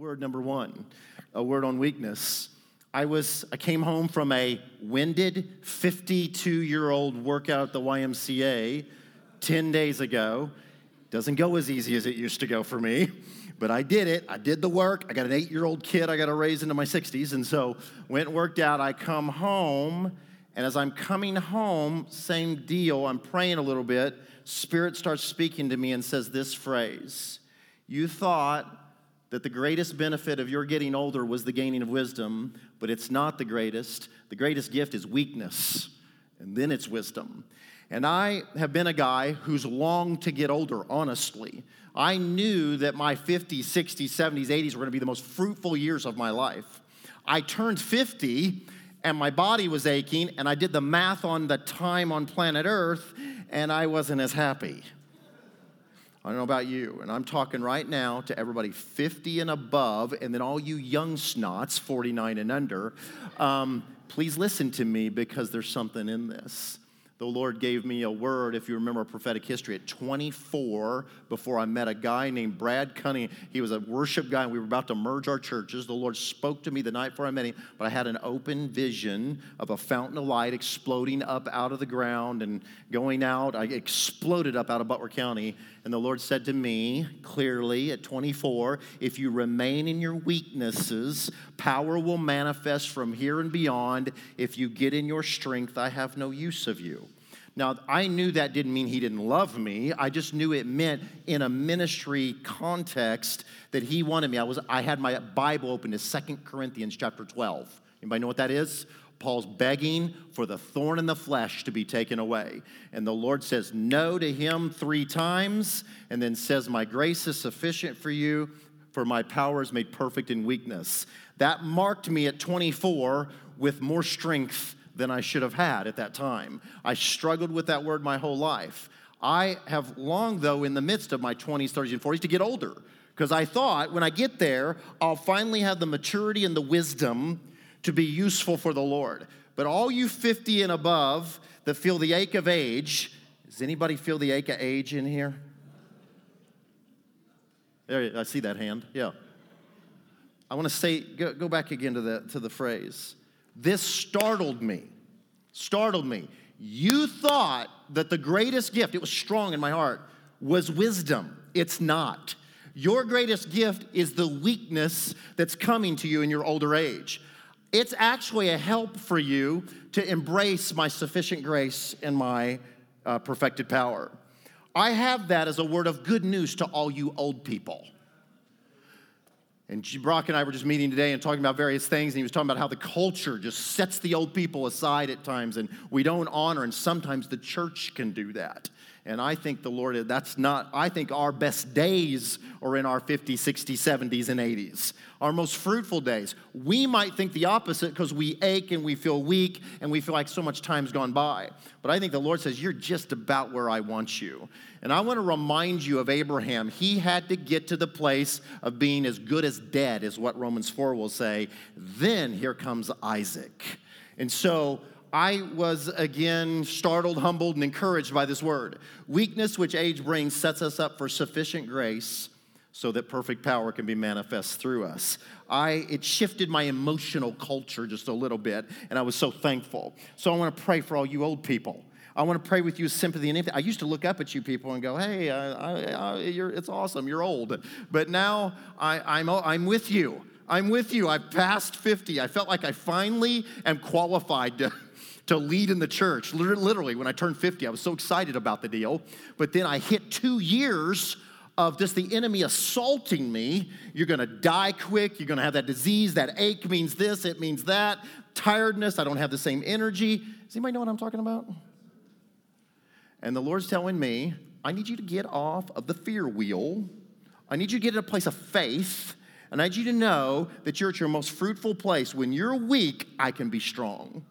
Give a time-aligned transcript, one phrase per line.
[0.00, 0.86] Word number one,
[1.34, 2.48] a word on weakness.
[2.94, 8.86] I was I came home from a winded 52 year old workout at the YMCA
[9.40, 10.50] 10 days ago.
[11.10, 13.10] Doesn't go as easy as it used to go for me,
[13.58, 14.24] but I did it.
[14.26, 15.04] I did the work.
[15.10, 17.46] I got an eight year old kid I got to raise into my 60s, and
[17.46, 17.76] so
[18.08, 18.80] went and worked out.
[18.80, 20.16] I come home,
[20.56, 23.06] and as I'm coming home, same deal.
[23.06, 24.16] I'm praying a little bit.
[24.44, 27.40] Spirit starts speaking to me and says this phrase
[27.86, 28.78] You thought
[29.30, 33.10] that the greatest benefit of your getting older was the gaining of wisdom, but it's
[33.10, 34.08] not the greatest.
[34.28, 35.88] The greatest gift is weakness,
[36.38, 37.44] and then it's wisdom.
[37.90, 41.64] And I have been a guy who's longed to get older, honestly.
[41.94, 46.06] I knew that my 50s, 60s, 70s, 80s were to be the most fruitful years
[46.06, 46.82] of my life.
[47.26, 48.66] I turned 50
[49.02, 52.66] and my body was aching, and I did the math on the time on planet
[52.66, 53.14] Earth,
[53.48, 54.82] and I wasn't as happy.
[56.22, 60.14] I don't know about you, and I'm talking right now to everybody 50 and above,
[60.20, 62.92] and then all you young snots, 49 and under.
[63.38, 66.78] Um, please listen to me because there's something in this
[67.20, 71.66] the Lord gave me a word, if you remember prophetic history, at 24, before I
[71.66, 73.28] met a guy named Brad Cunning.
[73.50, 75.86] He was a worship guy, and we were about to merge our churches.
[75.86, 78.16] The Lord spoke to me the night before I met him, but I had an
[78.22, 83.22] open vision of a fountain of light exploding up out of the ground and going
[83.22, 83.54] out.
[83.54, 88.02] I exploded up out of Butler County, and the Lord said to me clearly at
[88.02, 94.10] 24, if you remain in your weaknesses, power will manifest from here and beyond.
[94.38, 97.09] If you get in your strength, I have no use of you.
[97.60, 99.92] Now, I knew that didn't mean he didn't love me.
[99.92, 104.38] I just knew it meant in a ministry context that he wanted me.
[104.38, 107.68] I was I had my Bible open to Second Corinthians chapter 12.
[108.00, 108.86] Anybody know what that is?
[109.18, 112.62] Paul's begging for the thorn in the flesh to be taken away.
[112.94, 117.38] And the Lord says no to him three times and then says, My grace is
[117.38, 118.48] sufficient for you,
[118.92, 121.04] for my power is made perfect in weakness.
[121.36, 126.14] That marked me at 24 with more strength than I should have had at that
[126.14, 126.60] time.
[126.84, 128.88] I struggled with that word my whole life.
[129.20, 132.40] I have longed, though, in the midst of my 20s, 30s, and 40s, to get
[132.40, 132.74] older
[133.14, 137.40] because I thought when I get there, I'll finally have the maturity and the wisdom
[137.82, 139.26] to be useful for the Lord.
[139.56, 143.12] But all you 50 and above that feel the ache of age,
[143.46, 145.34] does anybody feel the ache of age in here?
[147.88, 148.86] There, I see that hand.
[148.94, 149.10] Yeah.
[150.50, 153.16] I want to say, go, go back again to the, to the phrase.
[153.54, 154.84] This startled me.
[155.52, 156.28] Startled me.
[156.58, 160.02] You thought that the greatest gift, it was strong in my heart,
[160.40, 161.36] was wisdom.
[161.54, 162.34] It's not.
[162.74, 167.20] Your greatest gift is the weakness that's coming to you in your older age.
[167.72, 172.58] It's actually a help for you to embrace my sufficient grace and my
[173.06, 174.10] uh, perfected power.
[174.74, 177.86] I have that as a word of good news to all you old people.
[179.70, 182.24] And Brock and I were just meeting today and talking about various things, and he
[182.24, 185.68] was talking about how the culture just sets the old people aside at times, and
[185.90, 188.68] we don't honor, and sometimes the church can do that.
[189.06, 193.00] And I think the Lord, that's not, I think our best days are in our
[193.00, 196.34] 50s, 60s, 70s, and 80s, our most fruitful days.
[196.52, 200.12] We might think the opposite because we ache and we feel weak and we feel
[200.12, 201.48] like so much time's gone by.
[201.80, 204.48] But I think the Lord says, You're just about where I want you.
[204.82, 206.68] And I want to remind you of Abraham.
[206.68, 210.38] He had to get to the place of being as good as dead, is what
[210.38, 211.48] Romans 4 will say.
[211.74, 213.62] Then here comes Isaac.
[214.18, 214.80] And so
[215.12, 218.78] I was again startled, humbled, and encouraged by this word.
[219.08, 222.28] Weakness which age brings sets us up for sufficient grace
[222.72, 225.18] so that perfect power can be manifest through us.
[225.48, 229.94] I it shifted my emotional culture just a little bit, and I was so thankful.
[230.16, 231.84] So I want to pray for all you old people.
[232.14, 233.54] I want to pray with you sympathy and empathy.
[233.54, 237.08] I used to look up at you people and go, "Hey, I, I, it's awesome.
[237.08, 240.22] You're old," but now I, I'm I'm with you.
[240.48, 241.08] I'm with you.
[241.08, 242.20] I've passed 50.
[242.20, 244.72] I felt like I finally am qualified to
[245.26, 246.34] to lead in the church.
[246.34, 249.02] Literally, when I turned 50, I was so excited about the deal.
[249.36, 251.16] But then I hit two years
[251.58, 253.70] of just the enemy assaulting me.
[253.92, 255.20] You're gonna die quick.
[255.20, 256.14] You're gonna have that disease.
[256.14, 257.98] That ache means this, it means that.
[258.34, 260.18] Tiredness, I don't have the same energy.
[260.18, 261.46] Does anybody know what I'm talking about?
[263.22, 264.34] And the Lord's telling me,
[264.64, 266.88] I need you to get off of the fear wheel.
[267.48, 269.14] I need you to get in a place of faith.
[269.50, 272.14] And I need you to know that you're at your most fruitful place.
[272.14, 274.24] When you're weak, I can be strong.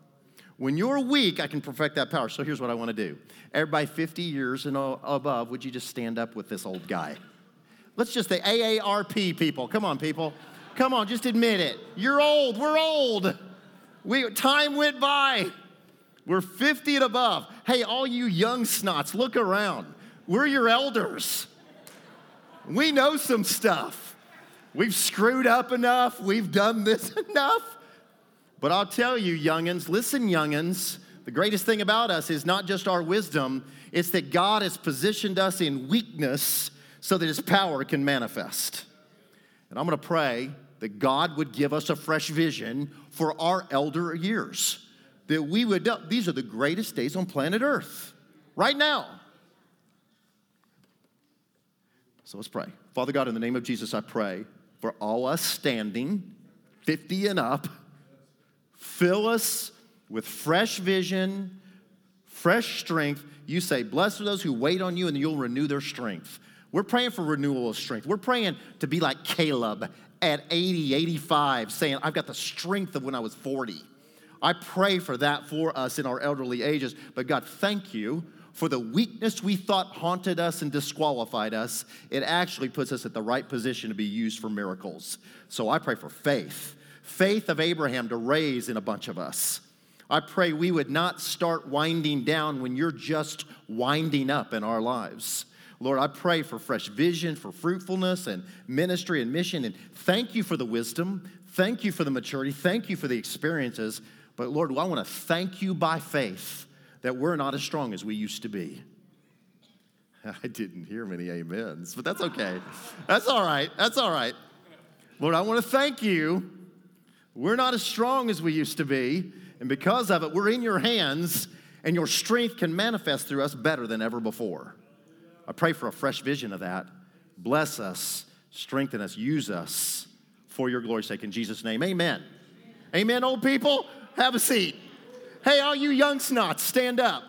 [0.59, 2.27] When you're weak, I can perfect that power.
[2.27, 3.17] So here's what I want to do.
[3.53, 7.15] Everybody 50 years and above, would you just stand up with this old guy?
[7.95, 9.69] Let's just say AARP people.
[9.69, 10.33] Come on, people.
[10.75, 11.79] Come on, just admit it.
[11.95, 12.57] You're old.
[12.57, 13.37] We're old.
[14.03, 15.47] We, time went by.
[16.25, 17.47] We're 50 and above.
[17.65, 19.93] Hey, all you young snots, look around.
[20.27, 21.47] We're your elders.
[22.67, 24.15] We know some stuff.
[24.75, 26.19] We've screwed up enough.
[26.19, 27.77] We've done this enough.
[28.59, 32.87] But I'll tell you, youngins, listen, youngins, the greatest thing about us is not just
[32.87, 36.71] our wisdom, it's that God has positioned us in weakness
[37.01, 38.85] so that his power can manifest.
[39.69, 44.13] And I'm gonna pray that God would give us a fresh vision for our elder
[44.13, 44.85] years.
[45.27, 48.13] That we would, these are the greatest days on planet Earth,
[48.55, 49.19] right now.
[52.23, 52.65] So let's pray.
[52.93, 54.45] Father God, in the name of Jesus, I pray
[54.79, 56.35] for all us standing,
[56.83, 57.67] 50 and up,
[58.99, 59.71] fill us
[60.09, 61.61] with fresh vision,
[62.25, 63.23] fresh strength.
[63.45, 66.39] You say, Blessed are those who wait on you, and you'll renew their strength.
[66.73, 68.05] We're praying for renewal of strength.
[68.05, 69.89] We're praying to be like Caleb
[70.21, 73.81] at 80, 85, saying, I've got the strength of when I was 40.
[74.41, 76.93] I pray for that for us in our elderly ages.
[77.15, 81.85] But God, thank you for the weakness we thought haunted us and disqualified us.
[82.09, 85.19] It actually puts us at the right position to be used for miracles.
[85.47, 86.75] So I pray for faith
[87.09, 89.61] faith of Abraham to raise in a bunch of us.
[90.09, 94.81] I pray we would not start winding down when you're just winding up in our
[94.81, 95.45] lives.
[95.79, 99.65] Lord, I pray for fresh vision, for fruitfulness and ministry and mission.
[99.65, 101.29] And thank you for the wisdom.
[101.49, 102.51] Thank you for the maturity.
[102.51, 104.01] Thank you for the experiences.
[104.35, 106.65] But Lord, I want to thank you by faith
[107.01, 108.83] that we're not as strong as we used to be.
[110.43, 112.59] I didn't hear many amens, but that's okay.
[113.07, 113.69] That's all right.
[113.77, 114.33] That's all right.
[115.19, 116.58] Lord, I want to thank you.
[117.35, 120.61] We're not as strong as we used to be, and because of it, we're in
[120.61, 121.47] your hands,
[121.83, 124.75] and your strength can manifest through us better than ever before.
[125.47, 126.87] I pray for a fresh vision of that.
[127.37, 130.07] Bless us, strengthen us, use us
[130.47, 131.23] for your glory's sake.
[131.23, 132.23] In Jesus' name, amen.
[132.95, 133.85] Amen, old people.
[134.15, 134.75] Have a seat.
[135.43, 137.23] Hey, all you young snots, stand up.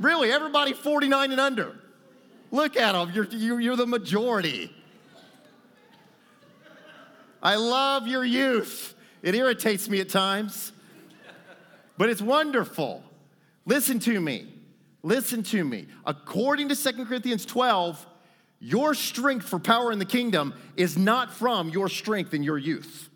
[0.00, 1.76] Really, everybody 49 and under.
[2.50, 4.70] Look at them, you're, you're the majority.
[7.44, 8.94] I love your youth.
[9.22, 10.72] It irritates me at times,
[11.98, 13.02] but it's wonderful.
[13.66, 14.46] Listen to me.
[15.02, 15.86] Listen to me.
[16.06, 18.06] According to 2 Corinthians 12,
[18.60, 23.10] your strength for power in the kingdom is not from your strength in your youth.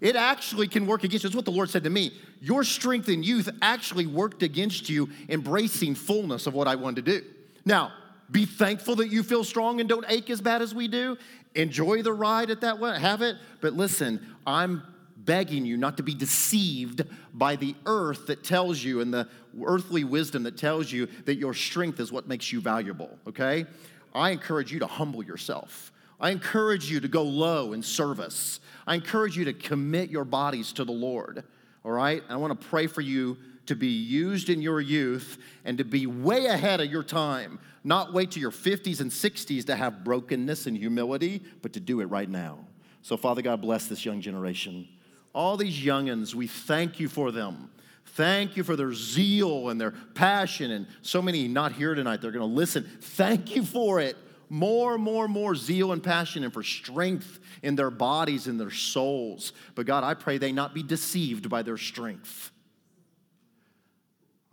[0.00, 1.30] It actually can work against you.
[1.30, 2.12] That's what the Lord said to me.
[2.40, 7.20] Your strength in youth actually worked against you embracing fullness of what I wanted to
[7.20, 7.26] do.
[7.64, 7.92] Now,
[8.30, 11.16] be thankful that you feel strong and don't ache as bad as we do.
[11.54, 13.36] Enjoy the ride at that way, have it.
[13.60, 14.82] But listen, I'm
[15.16, 17.02] begging you not to be deceived
[17.32, 19.28] by the earth that tells you and the
[19.64, 23.66] earthly wisdom that tells you that your strength is what makes you valuable, okay?
[24.14, 25.92] I encourage you to humble yourself.
[26.20, 28.60] I encourage you to go low in service.
[28.86, 31.44] I encourage you to commit your bodies to the Lord,
[31.84, 32.22] all right?
[32.28, 33.36] I want to pray for you
[33.66, 37.58] to be used in your youth and to be way ahead of your time.
[37.82, 42.00] Not wait to your 50s and 60s to have brokenness and humility, but to do
[42.00, 42.58] it right now.
[43.02, 44.88] So, Father God, bless this young generation
[45.34, 47.70] all these youngins, we thank you for them.
[48.06, 52.30] Thank you for their zeal and their passion, and so many not here tonight, they're
[52.30, 52.88] gonna listen.
[53.00, 54.16] Thank you for it.
[54.48, 59.52] More, more, more zeal and passion, and for strength in their bodies and their souls.
[59.74, 62.52] But God, I pray they not be deceived by their strength.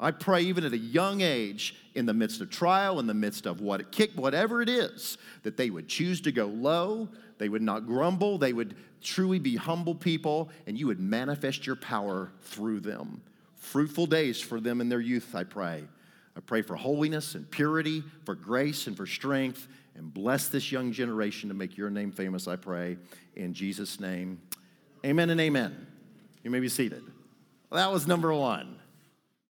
[0.01, 3.45] I pray even at a young age, in the midst of trial, in the midst
[3.45, 7.07] of what it kick, whatever it is, that they would choose to go low,
[7.38, 11.75] they would not grumble, they would truly be humble people, and you would manifest your
[11.75, 13.22] power through them.
[13.58, 15.84] Fruitful days for them in their youth, I pray.
[16.36, 20.91] I pray for holiness and purity, for grace and for strength, and bless this young
[20.91, 22.98] generation to make your name famous, I pray.
[23.36, 24.41] In Jesus' name,
[25.05, 25.88] amen and amen.
[26.43, 27.03] You may be seated.
[27.70, 28.81] Well, that was number one.